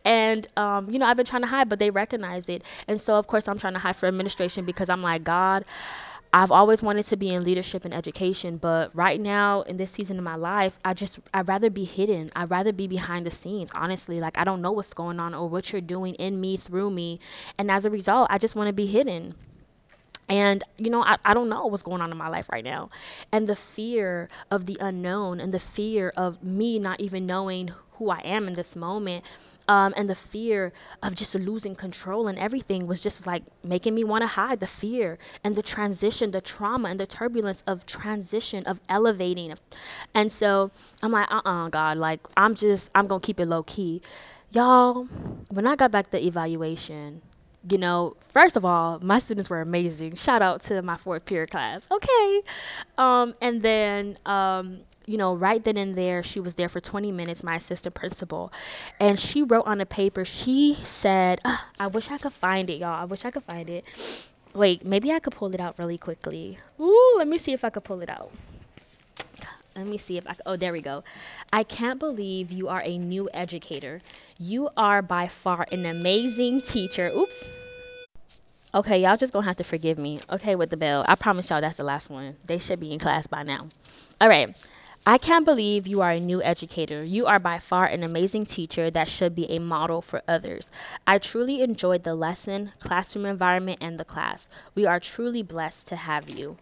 And 0.05 0.47
um, 0.57 0.89
you 0.89 0.99
know 0.99 1.05
i've 1.05 1.17
been 1.17 1.25
trying 1.25 1.43
to 1.43 1.47
hide 1.47 1.69
but 1.69 1.79
they 1.79 1.89
recognize 1.89 2.49
it. 2.49 2.63
And 2.87 2.99
so 2.99 3.15
of 3.15 3.27
course 3.27 3.47
i'm 3.47 3.59
trying 3.59 3.73
to 3.73 3.79
hide 3.79 3.95
for 3.95 4.07
administration 4.07 4.65
because 4.65 4.89
i'm 4.89 5.01
like 5.01 5.23
god 5.23 5.65
I've 6.33 6.51
always 6.51 6.81
wanted 6.81 7.05
to 7.07 7.15
be 7.17 7.29
in 7.33 7.43
leadership 7.43 7.85
and 7.85 7.93
education, 7.93 8.57
but 8.57 8.93
right 8.95 9.19
now 9.19 9.61
in 9.61 9.77
this 9.77 9.91
season 9.91 10.17
of 10.17 10.23
my 10.25 10.35
life, 10.35 10.77
I 10.83 10.93
just 10.93 11.19
I'd 11.33 11.47
rather 11.47 11.69
be 11.69 11.85
hidden. 11.85 12.29
I'd 12.35 12.49
rather 12.51 12.73
be 12.73 12.87
behind 12.87 13.25
the 13.25 13.31
scenes, 13.31 13.71
honestly. 13.73 14.19
Like 14.19 14.37
I 14.37 14.43
don't 14.43 14.61
know 14.61 14.71
what's 14.73 14.93
going 14.93 15.19
on 15.19 15.33
or 15.33 15.47
what 15.49 15.71
you're 15.71 15.81
doing 15.81 16.15
in 16.15 16.39
me 16.41 16.57
through 16.57 16.89
me, 16.91 17.19
and 17.57 17.71
as 17.71 17.85
a 17.85 17.89
result, 17.89 18.27
I 18.29 18.37
just 18.37 18.55
want 18.55 18.67
to 18.67 18.73
be 18.73 18.87
hidden. 18.87 19.35
And 20.29 20.63
you 20.77 20.89
know, 20.89 21.03
I, 21.03 21.17
I 21.25 21.33
don't 21.33 21.49
know 21.49 21.65
what's 21.67 21.83
going 21.83 22.01
on 22.01 22.11
in 22.11 22.17
my 22.17 22.29
life 22.29 22.49
right 22.49 22.63
now. 22.63 22.89
And 23.31 23.47
the 23.47 23.55
fear 23.55 24.29
of 24.49 24.65
the 24.65 24.77
unknown 24.79 25.39
and 25.39 25.53
the 25.53 25.59
fear 25.59 26.13
of 26.17 26.41
me 26.43 26.79
not 26.79 26.99
even 27.01 27.25
knowing 27.27 27.71
who 27.93 28.09
I 28.09 28.19
am 28.19 28.47
in 28.47 28.53
this 28.53 28.75
moment 28.75 29.23
um, 29.71 29.93
and 29.95 30.09
the 30.09 30.15
fear 30.33 30.73
of 31.03 31.15
just 31.15 31.33
losing 31.35 31.75
control 31.75 32.27
and 32.27 32.37
everything 32.37 32.87
was 32.87 33.01
just 33.01 33.25
like 33.25 33.43
making 33.63 33.93
me 33.95 34.03
want 34.03 34.21
to 34.21 34.27
hide 34.27 34.59
the 34.59 34.67
fear 34.67 35.17
and 35.43 35.55
the 35.55 35.63
transition, 35.63 36.31
the 36.31 36.41
trauma 36.41 36.89
and 36.89 36.99
the 36.99 37.05
turbulence 37.05 37.63
of 37.67 37.85
transition, 37.85 38.65
of 38.65 38.79
elevating. 38.89 39.53
And 40.13 40.31
so 40.31 40.71
I'm 41.01 41.11
like, 41.11 41.27
uh 41.31 41.41
uh 41.45 41.69
God, 41.69 41.97
like, 41.97 42.21
I'm 42.35 42.55
just, 42.55 42.89
I'm 42.95 43.07
to 43.07 43.19
keep 43.19 43.39
it 43.39 43.47
low 43.47 43.63
key. 43.63 44.01
Y'all, 44.51 45.05
when 45.49 45.65
I 45.67 45.75
got 45.75 45.91
back 45.91 46.11
the 46.11 46.25
evaluation, 46.25 47.21
you 47.69 47.77
know, 47.77 48.15
first 48.29 48.55
of 48.57 48.65
all, 48.65 48.99
my 49.01 49.19
students 49.19 49.49
were 49.49 49.61
amazing. 49.61 50.15
Shout 50.15 50.41
out 50.41 50.63
to 50.63 50.81
my 50.81 50.97
fourth 50.97 51.25
period 51.25 51.51
class. 51.51 51.87
Okay. 51.91 52.41
Um, 52.97 53.35
and 53.41 53.61
then, 53.61 54.17
um, 54.25 54.79
you 55.05 55.17
know, 55.17 55.35
right 55.35 55.63
then 55.63 55.77
and 55.77 55.95
there, 55.95 56.23
she 56.23 56.39
was 56.39 56.55
there 56.55 56.69
for 56.69 56.79
20 56.79 57.11
minutes, 57.11 57.43
my 57.43 57.55
assistant 57.55 57.95
principal, 57.95 58.51
and 58.99 59.19
she 59.19 59.43
wrote 59.43 59.65
on 59.67 59.81
a 59.81 59.85
paper, 59.85 60.25
she 60.25 60.77
said, 60.83 61.39
ah, 61.45 61.67
I 61.79 61.87
wish 61.87 62.11
I 62.11 62.17
could 62.17 62.33
find 62.33 62.69
it, 62.69 62.79
y'all. 62.79 63.01
I 63.01 63.05
wish 63.05 63.25
I 63.25 63.31
could 63.31 63.43
find 63.43 63.69
it. 63.69 63.85
Wait, 64.53 64.85
maybe 64.85 65.11
I 65.11 65.19
could 65.19 65.33
pull 65.33 65.53
it 65.53 65.61
out 65.61 65.79
really 65.79 65.97
quickly. 65.97 66.57
Ooh, 66.79 67.15
let 67.17 67.27
me 67.27 67.37
see 67.37 67.53
if 67.53 67.63
I 67.63 67.69
could 67.69 67.83
pull 67.83 68.01
it 68.01 68.09
out. 68.09 68.31
Let 69.75 69.87
me 69.87 69.97
see 69.97 70.17
if 70.17 70.27
I. 70.27 70.35
Oh, 70.45 70.57
there 70.57 70.73
we 70.73 70.81
go. 70.81 71.03
I 71.53 71.63
can't 71.63 71.97
believe 71.97 72.51
you 72.51 72.67
are 72.67 72.81
a 72.83 72.97
new 72.97 73.29
educator. 73.33 74.01
You 74.37 74.69
are 74.75 75.01
by 75.01 75.27
far 75.27 75.65
an 75.71 75.85
amazing 75.85 76.61
teacher. 76.61 77.09
Oops. 77.15 77.45
Okay, 78.73 79.01
y'all 79.01 79.17
just 79.17 79.31
gonna 79.31 79.45
have 79.45 79.57
to 79.57 79.63
forgive 79.63 79.97
me. 79.97 80.19
Okay, 80.29 80.55
with 80.55 80.69
the 80.69 80.77
bell. 80.77 81.05
I 81.07 81.15
promise 81.15 81.49
y'all 81.49 81.61
that's 81.61 81.77
the 81.77 81.83
last 81.83 82.09
one. 82.09 82.35
They 82.45 82.57
should 82.57 82.81
be 82.81 82.91
in 82.91 82.99
class 82.99 83.27
by 83.27 83.43
now. 83.43 83.67
All 84.19 84.27
right. 84.27 84.53
I 85.05 85.19
can't 85.19 85.45
believe 85.45 85.85
you 85.85 86.01
are 86.01 86.09
a 86.09 86.19
new 86.19 86.41
educator. 86.41 87.05
You 87.05 87.27
are 87.27 87.37
by 87.37 87.59
far 87.59 87.85
an 87.85 88.01
amazing 88.03 88.45
teacher 88.45 88.89
that 88.89 89.07
should 89.07 89.35
be 89.35 89.47
a 89.51 89.59
model 89.59 90.01
for 90.01 90.23
others. 90.27 90.71
I 91.05 91.19
truly 91.19 91.61
enjoyed 91.61 92.03
the 92.03 92.15
lesson, 92.15 92.71
classroom 92.79 93.27
environment, 93.27 93.77
and 93.81 93.99
the 93.99 94.05
class. 94.05 94.49
We 94.73 94.87
are 94.87 94.99
truly 94.99 95.43
blessed 95.43 95.85
to 95.89 95.95
have 95.95 96.31
you 96.31 96.57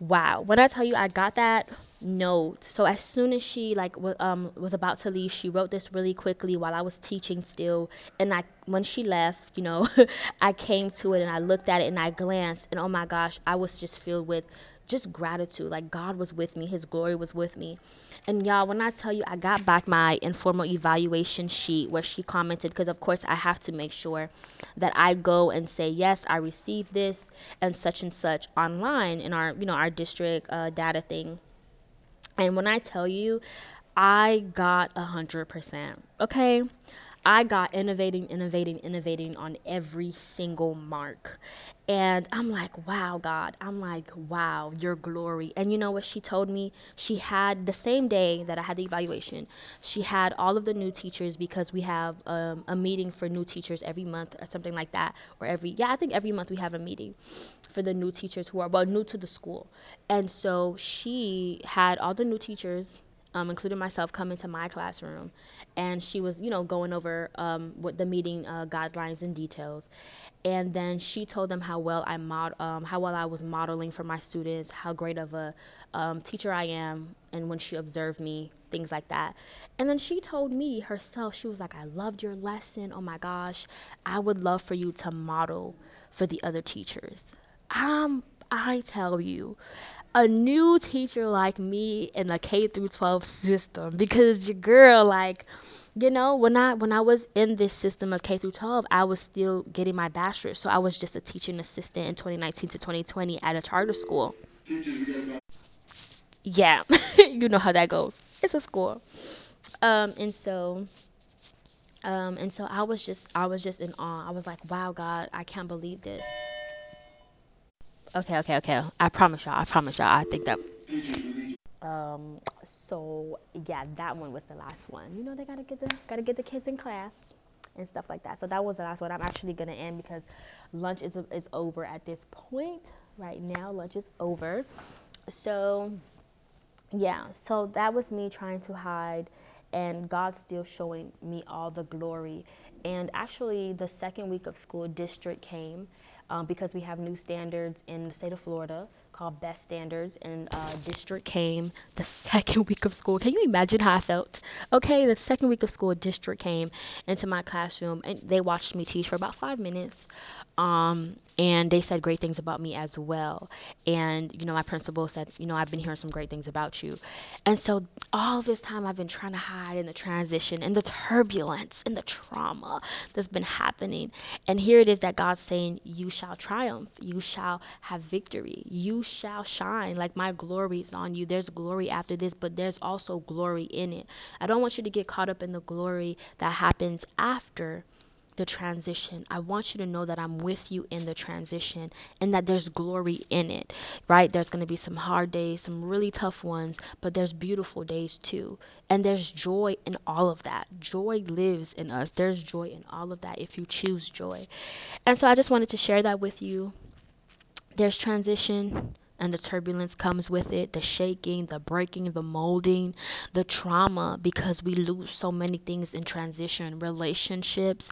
wow 0.00 0.40
when 0.40 0.58
i 0.58 0.66
tell 0.66 0.82
you 0.82 0.94
i 0.96 1.06
got 1.06 1.36
that 1.36 1.70
note 2.00 2.64
so 2.64 2.84
as 2.84 3.00
soon 3.00 3.32
as 3.32 3.40
she 3.40 3.72
like 3.76 3.92
w- 3.94 4.16
um 4.18 4.50
was 4.56 4.74
about 4.74 4.98
to 4.98 5.08
leave 5.10 5.30
she 5.30 5.48
wrote 5.48 5.70
this 5.70 5.92
really 5.92 6.12
quickly 6.12 6.56
while 6.56 6.74
i 6.74 6.80
was 6.80 6.98
teaching 6.98 7.44
still 7.44 7.88
and 8.18 8.34
i 8.34 8.42
when 8.66 8.82
she 8.82 9.04
left 9.04 9.56
you 9.56 9.62
know 9.62 9.86
i 10.42 10.52
came 10.52 10.90
to 10.90 11.12
it 11.14 11.22
and 11.22 11.30
i 11.30 11.38
looked 11.38 11.68
at 11.68 11.80
it 11.80 11.86
and 11.86 12.00
i 12.00 12.10
glanced 12.10 12.66
and 12.72 12.80
oh 12.80 12.88
my 12.88 13.06
gosh 13.06 13.38
i 13.46 13.54
was 13.54 13.78
just 13.78 14.00
filled 14.00 14.26
with 14.26 14.44
just 14.88 15.12
gratitude 15.12 15.70
like 15.70 15.90
god 15.90 16.16
was 16.16 16.32
with 16.32 16.56
me 16.56 16.66
his 16.66 16.84
glory 16.84 17.14
was 17.14 17.34
with 17.34 17.56
me 17.56 17.78
and 18.26 18.46
y'all, 18.46 18.66
when 18.66 18.80
I 18.80 18.90
tell 18.90 19.12
you 19.12 19.22
I 19.26 19.36
got 19.36 19.64
back 19.66 19.86
my 19.88 20.18
informal 20.22 20.64
evaluation 20.66 21.48
sheet 21.48 21.90
where 21.90 22.02
she 22.02 22.22
commented, 22.22 22.70
because 22.70 22.88
of 22.88 23.00
course 23.00 23.24
I 23.26 23.34
have 23.34 23.58
to 23.60 23.72
make 23.72 23.92
sure 23.92 24.30
that 24.76 24.92
I 24.96 25.14
go 25.14 25.50
and 25.50 25.68
say, 25.68 25.88
yes, 25.88 26.24
I 26.28 26.36
received 26.36 26.92
this 26.94 27.30
and 27.60 27.74
such 27.76 28.02
and 28.02 28.12
such 28.14 28.48
online 28.56 29.20
in 29.20 29.32
our, 29.32 29.52
you 29.52 29.66
know, 29.66 29.74
our 29.74 29.90
district 29.90 30.46
uh, 30.50 30.70
data 30.70 31.00
thing. 31.00 31.38
And 32.38 32.56
when 32.56 32.66
I 32.66 32.78
tell 32.78 33.08
you, 33.08 33.40
I 33.96 34.44
got 34.54 34.90
a 34.96 35.02
hundred 35.04 35.46
percent. 35.46 36.02
Okay. 36.20 36.62
I 37.24 37.44
got 37.44 37.74
innovating, 37.74 38.26
innovating, 38.26 38.78
innovating 38.78 39.36
on 39.36 39.56
every 39.66 40.12
single 40.12 40.74
mark. 40.74 41.40
And 41.88 42.28
I'm 42.32 42.50
like, 42.50 42.86
wow, 42.86 43.18
God. 43.22 43.56
I'm 43.60 43.80
like, 43.80 44.10
wow, 44.16 44.72
your 44.78 44.94
glory. 44.96 45.52
And 45.56 45.70
you 45.72 45.78
know 45.78 45.90
what 45.90 46.04
she 46.04 46.20
told 46.20 46.48
me? 46.48 46.72
She 46.96 47.16
had 47.16 47.66
the 47.66 47.72
same 47.72 48.08
day 48.08 48.44
that 48.44 48.58
I 48.58 48.62
had 48.62 48.76
the 48.76 48.84
evaluation, 48.84 49.46
she 49.80 50.02
had 50.02 50.32
all 50.38 50.56
of 50.56 50.64
the 50.64 50.74
new 50.74 50.90
teachers 50.92 51.36
because 51.36 51.72
we 51.72 51.80
have 51.82 52.16
um, 52.26 52.64
a 52.68 52.76
meeting 52.76 53.10
for 53.10 53.28
new 53.28 53.44
teachers 53.44 53.82
every 53.82 54.04
month 54.04 54.36
or 54.40 54.46
something 54.46 54.74
like 54.74 54.92
that. 54.92 55.14
Or 55.40 55.46
every, 55.46 55.70
yeah, 55.70 55.90
I 55.92 55.96
think 55.96 56.12
every 56.12 56.32
month 56.32 56.50
we 56.50 56.56
have 56.56 56.74
a 56.74 56.78
meeting 56.78 57.14
for 57.68 57.82
the 57.82 57.94
new 57.94 58.10
teachers 58.12 58.48
who 58.48 58.60
are, 58.60 58.68
well, 58.68 58.86
new 58.86 59.04
to 59.04 59.18
the 59.18 59.26
school. 59.26 59.66
And 60.08 60.30
so 60.30 60.76
she 60.78 61.60
had 61.64 61.98
all 61.98 62.14
the 62.14 62.24
new 62.24 62.38
teachers 62.38 63.00
um, 63.34 63.50
including 63.50 63.78
myself, 63.78 64.12
come 64.12 64.30
into 64.30 64.48
my 64.48 64.68
classroom, 64.68 65.30
and 65.76 66.02
she 66.02 66.20
was, 66.20 66.40
you 66.40 66.50
know, 66.50 66.62
going 66.62 66.92
over 66.92 67.30
um, 67.36 67.72
what 67.76 67.96
the 67.98 68.06
meeting 68.06 68.46
uh, 68.46 68.66
guidelines 68.66 69.22
and 69.22 69.34
details, 69.34 69.88
and 70.44 70.72
then 70.74 70.98
she 70.98 71.24
told 71.24 71.48
them 71.48 71.60
how 71.60 71.78
well 71.78 72.04
I 72.06 72.16
mod, 72.16 72.54
um, 72.60 72.84
how 72.84 73.00
well 73.00 73.14
I 73.14 73.24
was 73.26 73.42
modeling 73.42 73.90
for 73.90 74.04
my 74.04 74.18
students, 74.18 74.70
how 74.70 74.92
great 74.92 75.18
of 75.18 75.34
a 75.34 75.54
um, 75.94 76.20
teacher 76.20 76.52
I 76.52 76.64
am, 76.64 77.14
and 77.32 77.48
when 77.48 77.58
she 77.58 77.76
observed 77.76 78.20
me, 78.20 78.50
things 78.70 78.90
like 78.90 79.08
that. 79.08 79.34
And 79.78 79.88
then 79.88 79.98
she 79.98 80.20
told 80.20 80.52
me 80.52 80.80
herself, 80.80 81.34
she 81.34 81.46
was 81.46 81.60
like, 81.60 81.74
I 81.74 81.84
loved 81.84 82.22
your 82.22 82.34
lesson. 82.34 82.92
Oh 82.94 83.00
my 83.00 83.18
gosh, 83.18 83.66
I 84.04 84.18
would 84.18 84.42
love 84.42 84.62
for 84.62 84.74
you 84.74 84.92
to 84.92 85.10
model 85.10 85.74
for 86.10 86.26
the 86.26 86.42
other 86.42 86.62
teachers. 86.62 87.24
Um, 87.70 88.22
I 88.50 88.80
tell 88.80 89.20
you, 89.20 89.56
a 90.14 90.28
new 90.28 90.78
teacher 90.78 91.26
like 91.26 91.58
me 91.58 92.10
in 92.14 92.30
a 92.30 92.38
K 92.38 92.68
through 92.68 92.88
12 92.88 93.24
system 93.24 93.96
because 93.96 94.46
your 94.46 94.54
girl 94.54 95.04
like 95.04 95.46
you 95.94 96.10
know 96.10 96.36
when 96.36 96.56
I 96.56 96.74
when 96.74 96.92
I 96.92 97.00
was 97.00 97.26
in 97.34 97.56
this 97.56 97.72
system 97.72 98.12
of 98.12 98.22
K 98.22 98.38
through 98.38 98.52
12 98.52 98.86
I 98.90 99.04
was 99.04 99.20
still 99.20 99.62
getting 99.64 99.94
my 99.94 100.08
bachelor's. 100.08 100.58
So 100.58 100.68
I 100.68 100.78
was 100.78 100.98
just 100.98 101.16
a 101.16 101.20
teaching 101.20 101.60
assistant 101.60 102.08
in 102.08 102.14
2019 102.14 102.70
to 102.70 102.78
2020 102.78 103.42
at 103.42 103.56
a 103.56 103.62
charter 103.62 103.92
school. 103.92 104.34
Yeah 106.44 106.82
you 107.18 107.48
know 107.48 107.58
how 107.58 107.72
that 107.72 107.88
goes. 107.88 108.14
It's 108.42 108.54
a 108.54 108.60
school. 108.60 109.00
Um 109.80 110.12
and 110.18 110.34
so 110.34 110.84
um 112.04 112.36
and 112.36 112.52
so 112.52 112.66
I 112.68 112.82
was 112.82 113.04
just 113.04 113.28
I 113.34 113.46
was 113.46 113.62
just 113.62 113.80
in 113.80 113.92
awe. 113.98 114.28
I 114.28 114.32
was 114.32 114.46
like 114.46 114.58
wow 114.70 114.92
God 114.92 115.30
I 115.32 115.44
can't 115.44 115.68
believe 115.68 116.02
this 116.02 116.24
okay 118.16 118.38
okay 118.38 118.56
okay 118.58 118.82
I 119.00 119.08
promise 119.10 119.46
y'all 119.46 119.60
I 119.60 119.64
promise 119.64 119.98
y'all 119.98 120.08
I 120.08 120.24
think 120.24 120.44
that 120.46 120.60
Um, 121.82 122.40
so 122.64 123.40
yeah, 123.68 123.84
that 123.96 124.16
one 124.16 124.32
was 124.32 124.44
the 124.44 124.54
last 124.54 124.90
one. 124.90 125.16
You 125.16 125.24
know, 125.24 125.34
they 125.34 125.44
gotta 125.44 125.64
get 125.64 125.80
the 125.80 125.88
gotta 126.08 126.22
get 126.22 126.36
the 126.36 126.42
kids 126.42 126.68
in 126.68 126.76
class 126.76 127.34
and 127.76 127.88
stuff 127.88 128.06
like 128.10 128.22
that. 128.24 128.40
So 128.40 128.46
that 128.48 128.64
was 128.64 128.76
the 128.78 128.84
last 128.84 129.00
one. 129.00 129.12
I'm 129.12 129.22
actually 129.22 129.54
gonna 129.54 129.72
end 129.74 129.98
because 129.98 130.24
lunch 130.72 131.02
is 131.02 131.16
is 131.32 131.48
over 131.52 131.84
at 131.86 132.04
this 132.06 132.20
point. 132.32 132.92
Right 133.18 133.42
now, 133.42 133.72
lunch 133.72 133.96
is 133.96 134.04
over. 134.20 134.66
So 135.28 135.92
yeah, 136.92 137.26
so 137.32 137.66
that 137.68 137.94
was 137.94 138.12
me 138.12 138.30
trying 138.30 138.60
to 138.62 138.74
hide, 138.74 139.30
and 139.72 140.08
God 140.08 140.36
still 140.36 140.64
showing 140.64 141.12
me 141.22 141.44
all 141.46 141.70
the 141.70 141.84
glory. 141.84 142.44
And 142.84 143.10
actually, 143.14 143.72
the 143.72 143.88
second 143.88 144.28
week 144.28 144.46
of 144.46 144.56
school, 144.58 144.88
district 144.88 145.42
came 145.42 145.88
um, 146.30 146.46
because 146.46 146.74
we 146.74 146.80
have 146.80 146.98
new 146.98 147.16
standards 147.16 147.82
in 147.86 148.08
the 148.08 148.14
state 148.14 148.32
of 148.32 148.40
Florida 148.40 148.88
called 149.12 149.38
Best 149.40 149.62
Standards, 149.62 150.16
and 150.22 150.48
uh, 150.54 150.70
district 150.84 151.24
came 151.26 151.70
the 151.96 152.04
second 152.32 152.66
week 152.68 152.84
of 152.86 152.94
school. 152.94 153.18
Can 153.18 153.34
you 153.34 153.44
imagine 153.44 153.80
how 153.80 153.96
I 153.96 154.00
felt? 154.00 154.40
Okay, 154.72 155.06
the 155.06 155.16
second 155.16 155.48
week 155.48 155.62
of 155.62 155.70
school, 155.70 155.94
district 155.94 156.40
came 156.42 156.70
into 157.06 157.26
my 157.26 157.42
classroom, 157.42 158.00
and 158.04 158.18
they 158.18 158.40
watched 158.40 158.74
me 158.74 158.84
teach 158.84 159.08
for 159.08 159.16
about 159.16 159.34
five 159.34 159.58
minutes. 159.58 160.08
Um, 160.58 161.16
and 161.38 161.70
they 161.70 161.80
said 161.80 162.02
great 162.02 162.20
things 162.20 162.38
about 162.38 162.60
me 162.60 162.74
as 162.74 162.98
well. 162.98 163.48
And, 163.86 164.30
you 164.38 164.44
know, 164.44 164.52
my 164.52 164.62
principal 164.62 165.08
said, 165.08 165.32
you 165.38 165.46
know, 165.46 165.56
I've 165.56 165.70
been 165.70 165.80
hearing 165.80 165.96
some 165.96 166.10
great 166.10 166.28
things 166.28 166.46
about 166.46 166.82
you. 166.82 166.94
And 167.46 167.58
so 167.58 167.86
all 168.12 168.42
this 168.42 168.60
time 168.60 168.86
I've 168.86 168.96
been 168.96 169.08
trying 169.08 169.32
to 169.32 169.38
hide 169.38 169.78
in 169.78 169.86
the 169.86 169.94
transition 169.94 170.62
and 170.62 170.76
the 170.76 170.82
turbulence 170.82 171.82
and 171.86 171.96
the 171.96 172.02
trauma 172.02 172.82
that's 173.14 173.28
been 173.28 173.42
happening. 173.42 174.12
And 174.46 174.60
here 174.60 174.78
it 174.78 174.88
is 174.88 175.00
that 175.00 175.16
God's 175.16 175.40
saying, 175.40 175.80
You 175.84 176.10
shall 176.10 176.36
triumph. 176.36 176.90
You 177.00 177.20
shall 177.20 177.62
have 177.80 178.02
victory. 178.02 178.62
You 178.68 179.02
shall 179.02 179.44
shine. 179.44 179.96
Like 179.96 180.16
my 180.16 180.32
glory 180.32 180.80
is 180.80 180.92
on 180.92 181.14
you. 181.14 181.24
There's 181.24 181.48
glory 181.48 181.88
after 181.88 182.14
this, 182.14 182.34
but 182.34 182.56
there's 182.56 182.78
also 182.82 183.20
glory 183.20 183.64
in 183.64 183.92
it. 183.94 184.06
I 184.40 184.46
don't 184.46 184.60
want 184.60 184.76
you 184.76 184.84
to 184.84 184.90
get 184.90 185.06
caught 185.06 185.30
up 185.30 185.42
in 185.42 185.52
the 185.52 185.60
glory 185.60 186.18
that 186.38 186.52
happens 186.52 187.06
after 187.18 187.84
the 188.36 188.46
transition. 188.46 189.24
I 189.30 189.40
want 189.40 189.74
you 189.74 189.78
to 189.78 189.86
know 189.86 190.04
that 190.04 190.18
I'm 190.18 190.38
with 190.38 190.72
you 190.72 190.86
in 190.90 191.04
the 191.06 191.14
transition 191.14 191.92
and 192.20 192.34
that 192.34 192.46
there's 192.46 192.68
glory 192.68 193.18
in 193.30 193.50
it, 193.50 193.72
right? 194.08 194.32
There's 194.32 194.50
going 194.50 194.64
to 194.64 194.66
be 194.66 194.76
some 194.76 194.96
hard 194.96 195.30
days, 195.30 195.62
some 195.62 195.84
really 195.84 196.10
tough 196.10 196.44
ones, 196.44 196.78
but 197.00 197.14
there's 197.14 197.32
beautiful 197.32 197.84
days 197.84 198.18
too. 198.18 198.58
And 198.90 199.04
there's 199.04 199.30
joy 199.30 199.76
in 199.86 199.96
all 200.06 200.30
of 200.30 200.42
that. 200.44 200.66
Joy 200.80 201.24
lives 201.28 201.72
in 201.72 201.90
us. 201.90 202.10
There's 202.10 202.42
joy 202.42 202.68
in 202.68 202.84
all 202.90 203.12
of 203.12 203.20
that 203.22 203.38
if 203.38 203.58
you 203.58 203.66
choose 203.66 204.08
joy. 204.08 204.38
And 205.06 205.18
so 205.18 205.28
I 205.28 205.34
just 205.34 205.50
wanted 205.50 205.70
to 205.70 205.76
share 205.76 206.02
that 206.02 206.20
with 206.20 206.42
you 206.42 206.72
there's 207.76 207.96
transition 207.96 208.94
and 209.22 209.32
the 209.32 209.38
turbulence 209.38 209.94
comes 209.94 210.28
with 210.28 210.52
it 210.52 210.72
the 210.72 210.80
shaking 210.80 211.46
the 211.46 211.60
breaking 211.60 212.10
the 212.10 212.22
molding 212.22 212.94
the 213.32 213.44
trauma 213.44 214.18
because 214.20 214.62
we 214.62 214.74
lose 214.74 215.12
so 215.12 215.30
many 215.30 215.58
things 215.58 215.94
in 215.94 216.02
transition 216.02 216.80
relationships 216.80 217.90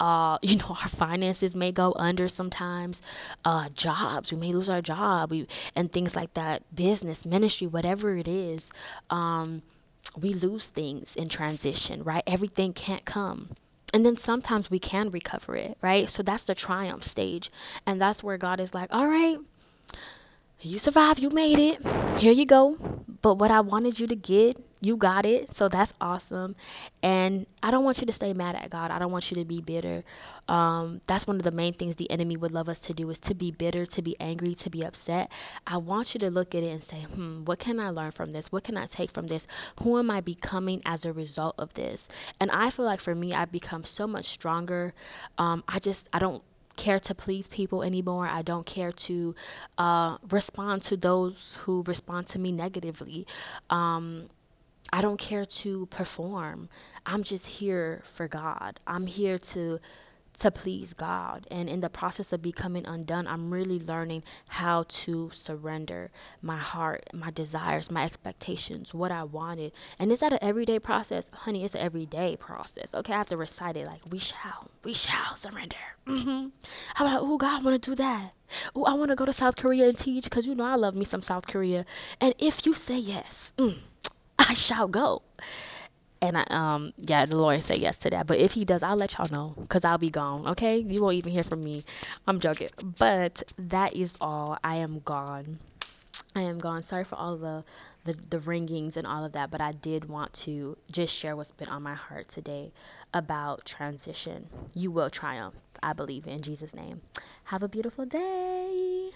uh 0.00 0.38
you 0.42 0.56
know 0.58 0.66
our 0.70 0.88
finances 0.88 1.54
may 1.54 1.70
go 1.72 1.92
under 1.96 2.28
sometimes 2.28 3.00
uh 3.44 3.68
jobs 3.70 4.32
we 4.32 4.38
may 4.38 4.52
lose 4.52 4.68
our 4.68 4.82
job 4.82 5.30
we, 5.30 5.46
and 5.76 5.92
things 5.92 6.16
like 6.16 6.34
that 6.34 6.62
business 6.74 7.24
ministry 7.24 7.66
whatever 7.68 8.16
it 8.16 8.28
is 8.28 8.70
um 9.10 9.62
we 10.20 10.34
lose 10.34 10.68
things 10.68 11.14
in 11.16 11.28
transition 11.28 12.02
right 12.02 12.24
everything 12.26 12.72
can't 12.72 13.04
come 13.04 13.48
and 13.94 14.04
then 14.06 14.16
sometimes 14.16 14.70
we 14.70 14.78
can 14.78 15.10
recover 15.10 15.54
it, 15.54 15.76
right? 15.82 16.08
So 16.08 16.22
that's 16.22 16.44
the 16.44 16.54
triumph 16.54 17.04
stage. 17.04 17.52
And 17.86 18.00
that's 18.00 18.24
where 18.24 18.38
God 18.38 18.58
is 18.58 18.72
like, 18.72 18.88
all 18.92 19.06
right, 19.06 19.38
you 20.62 20.78
survived, 20.78 21.20
you 21.20 21.30
made 21.30 21.58
it. 21.58 22.18
Here 22.18 22.32
you 22.32 22.46
go. 22.46 22.76
But 23.20 23.34
what 23.34 23.50
I 23.50 23.60
wanted 23.60 23.98
you 24.00 24.08
to 24.08 24.16
get, 24.16 24.58
you 24.80 24.96
got 24.96 25.26
it. 25.26 25.54
So 25.54 25.68
that's 25.68 25.92
awesome. 26.00 26.56
And 27.02 27.46
I 27.62 27.70
don't 27.70 27.84
want 27.84 28.00
you 28.00 28.06
to 28.06 28.12
stay 28.12 28.32
mad 28.32 28.56
at 28.56 28.68
God. 28.70 28.90
I 28.90 28.98
don't 28.98 29.12
want 29.12 29.30
you 29.30 29.36
to 29.36 29.44
be 29.44 29.60
bitter. 29.60 30.02
Um, 30.48 31.00
that's 31.06 31.26
one 31.26 31.36
of 31.36 31.42
the 31.42 31.52
main 31.52 31.72
things 31.72 31.94
the 31.96 32.10
enemy 32.10 32.36
would 32.36 32.50
love 32.50 32.68
us 32.68 32.80
to 32.80 32.94
do 32.94 33.08
is 33.10 33.20
to 33.20 33.34
be 33.34 33.52
bitter, 33.52 33.86
to 33.86 34.02
be 34.02 34.16
angry, 34.18 34.54
to 34.56 34.70
be 34.70 34.84
upset. 34.84 35.30
I 35.66 35.76
want 35.76 36.14
you 36.14 36.20
to 36.20 36.30
look 36.30 36.54
at 36.56 36.64
it 36.64 36.70
and 36.70 36.82
say, 36.82 37.00
hmm, 37.00 37.44
what 37.44 37.60
can 37.60 37.78
I 37.78 37.90
learn 37.90 38.10
from 38.10 38.32
this? 38.32 38.50
What 38.50 38.64
can 38.64 38.76
I 38.76 38.86
take 38.86 39.12
from 39.12 39.28
this? 39.28 39.46
Who 39.82 39.98
am 39.98 40.10
I 40.10 40.20
becoming 40.20 40.82
as 40.84 41.04
a 41.04 41.12
result 41.12 41.54
of 41.58 41.72
this? 41.74 42.08
And 42.40 42.50
I 42.50 42.70
feel 42.70 42.84
like 42.84 43.00
for 43.00 43.14
me, 43.14 43.34
I've 43.34 43.52
become 43.52 43.84
so 43.84 44.08
much 44.08 44.26
stronger. 44.26 44.94
Um, 45.38 45.62
I 45.68 45.78
just, 45.78 46.08
I 46.12 46.18
don't 46.18 46.42
care 46.76 47.00
to 47.00 47.14
please 47.14 47.48
people 47.48 47.82
anymore. 47.82 48.26
I 48.26 48.42
don't 48.42 48.66
care 48.66 48.92
to 48.92 49.34
uh, 49.78 50.18
respond 50.30 50.82
to 50.82 50.96
those 50.96 51.56
who 51.62 51.82
respond 51.86 52.28
to 52.28 52.38
me 52.38 52.52
negatively. 52.52 53.26
Um, 53.70 54.28
I 54.92 55.00
don't 55.00 55.18
care 55.18 55.46
to 55.46 55.86
perform. 55.86 56.68
I'm 57.06 57.22
just 57.22 57.46
here 57.46 58.02
for 58.14 58.28
God. 58.28 58.78
I'm 58.86 59.06
here 59.06 59.38
to 59.38 59.80
to 60.40 60.50
please 60.50 60.92
God. 60.94 61.46
And 61.50 61.68
in 61.68 61.80
the 61.80 61.88
process 61.90 62.32
of 62.32 62.42
becoming 62.42 62.86
undone, 62.86 63.26
I'm 63.26 63.52
really 63.52 63.80
learning 63.80 64.22
how 64.48 64.84
to 64.88 65.30
surrender 65.32 66.10
my 66.42 66.56
heart, 66.58 67.08
my 67.12 67.30
desires, 67.30 67.90
my 67.90 68.04
expectations, 68.04 68.92
what 68.94 69.10
I 69.12 69.24
wanted. 69.24 69.72
And 69.98 70.10
is 70.12 70.20
that 70.20 70.32
an 70.32 70.38
everyday 70.42 70.78
process? 70.78 71.30
Honey, 71.32 71.64
it's 71.64 71.74
an 71.74 71.80
everyday 71.82 72.36
process. 72.36 72.92
Okay, 72.94 73.12
I 73.12 73.18
have 73.18 73.28
to 73.28 73.36
recite 73.36 73.76
it 73.76 73.86
like, 73.86 74.02
we 74.10 74.18
shall, 74.18 74.68
we 74.84 74.94
shall 74.94 75.36
surrender. 75.36 75.76
hmm 76.06 76.48
How 76.94 77.06
about, 77.06 77.22
oh, 77.22 77.36
God, 77.38 77.60
I 77.60 77.64
want 77.64 77.82
to 77.82 77.90
do 77.90 77.94
that. 77.96 78.32
Oh, 78.74 78.84
I 78.84 78.94
want 78.94 79.10
to 79.10 79.16
go 79.16 79.24
to 79.24 79.32
South 79.32 79.56
Korea 79.56 79.88
and 79.88 79.98
teach 79.98 80.24
because 80.24 80.46
you 80.46 80.54
know 80.54 80.64
I 80.64 80.74
love 80.76 80.94
me 80.94 81.04
some 81.04 81.22
South 81.22 81.46
Korea. 81.46 81.84
And 82.20 82.34
if 82.38 82.66
you 82.66 82.74
say 82.74 82.98
yes, 82.98 83.54
mm, 83.58 83.78
I 84.38 84.54
shall 84.54 84.88
go. 84.88 85.22
And 86.22 86.38
I, 86.38 86.44
um, 86.50 86.94
yeah, 86.98 87.26
the 87.26 87.36
Lord 87.36 87.60
said 87.62 87.78
yes 87.78 87.98
to 87.98 88.10
that. 88.10 88.26
But 88.26 88.38
if 88.38 88.52
he 88.52 88.64
does, 88.64 88.82
I'll 88.82 88.96
let 88.96 89.18
y'all 89.18 89.28
know 89.30 89.56
because 89.62 89.84
I'll 89.84 89.98
be 89.98 90.10
gone. 90.10 90.48
Okay, 90.48 90.78
you 90.78 91.02
won't 91.02 91.16
even 91.16 91.32
hear 91.32 91.44
from 91.44 91.62
me. 91.62 91.84
I'm 92.26 92.40
joking. 92.40 92.70
But 92.98 93.42
that 93.58 93.94
is 93.94 94.16
all. 94.20 94.56
I 94.64 94.76
am 94.76 95.00
gone. 95.00 95.60
I 96.36 96.42
am 96.42 96.58
gone. 96.60 96.82
Sorry 96.82 97.04
for 97.04 97.16
all 97.16 97.36
the, 97.38 97.64
the 98.04 98.14
the 98.30 98.38
ringings 98.40 98.96
and 98.98 99.06
all 99.06 99.24
of 99.24 99.32
that, 99.32 99.50
but 99.50 99.60
I 99.62 99.72
did 99.72 100.06
want 100.08 100.32
to 100.44 100.76
just 100.90 101.14
share 101.14 101.36
what's 101.36 101.52
been 101.52 101.68
on 101.68 101.82
my 101.82 101.94
heart 101.94 102.28
today 102.28 102.72
about 103.14 103.64
transition. 103.66 104.48
You 104.74 104.90
will 104.92 105.10
triumph. 105.10 105.56
I 105.82 105.94
believe 105.94 106.26
in 106.26 106.42
Jesus' 106.42 106.74
name. 106.74 107.02
Have 107.44 107.62
a 107.62 107.68
beautiful 107.68 108.06
day. 108.06 109.12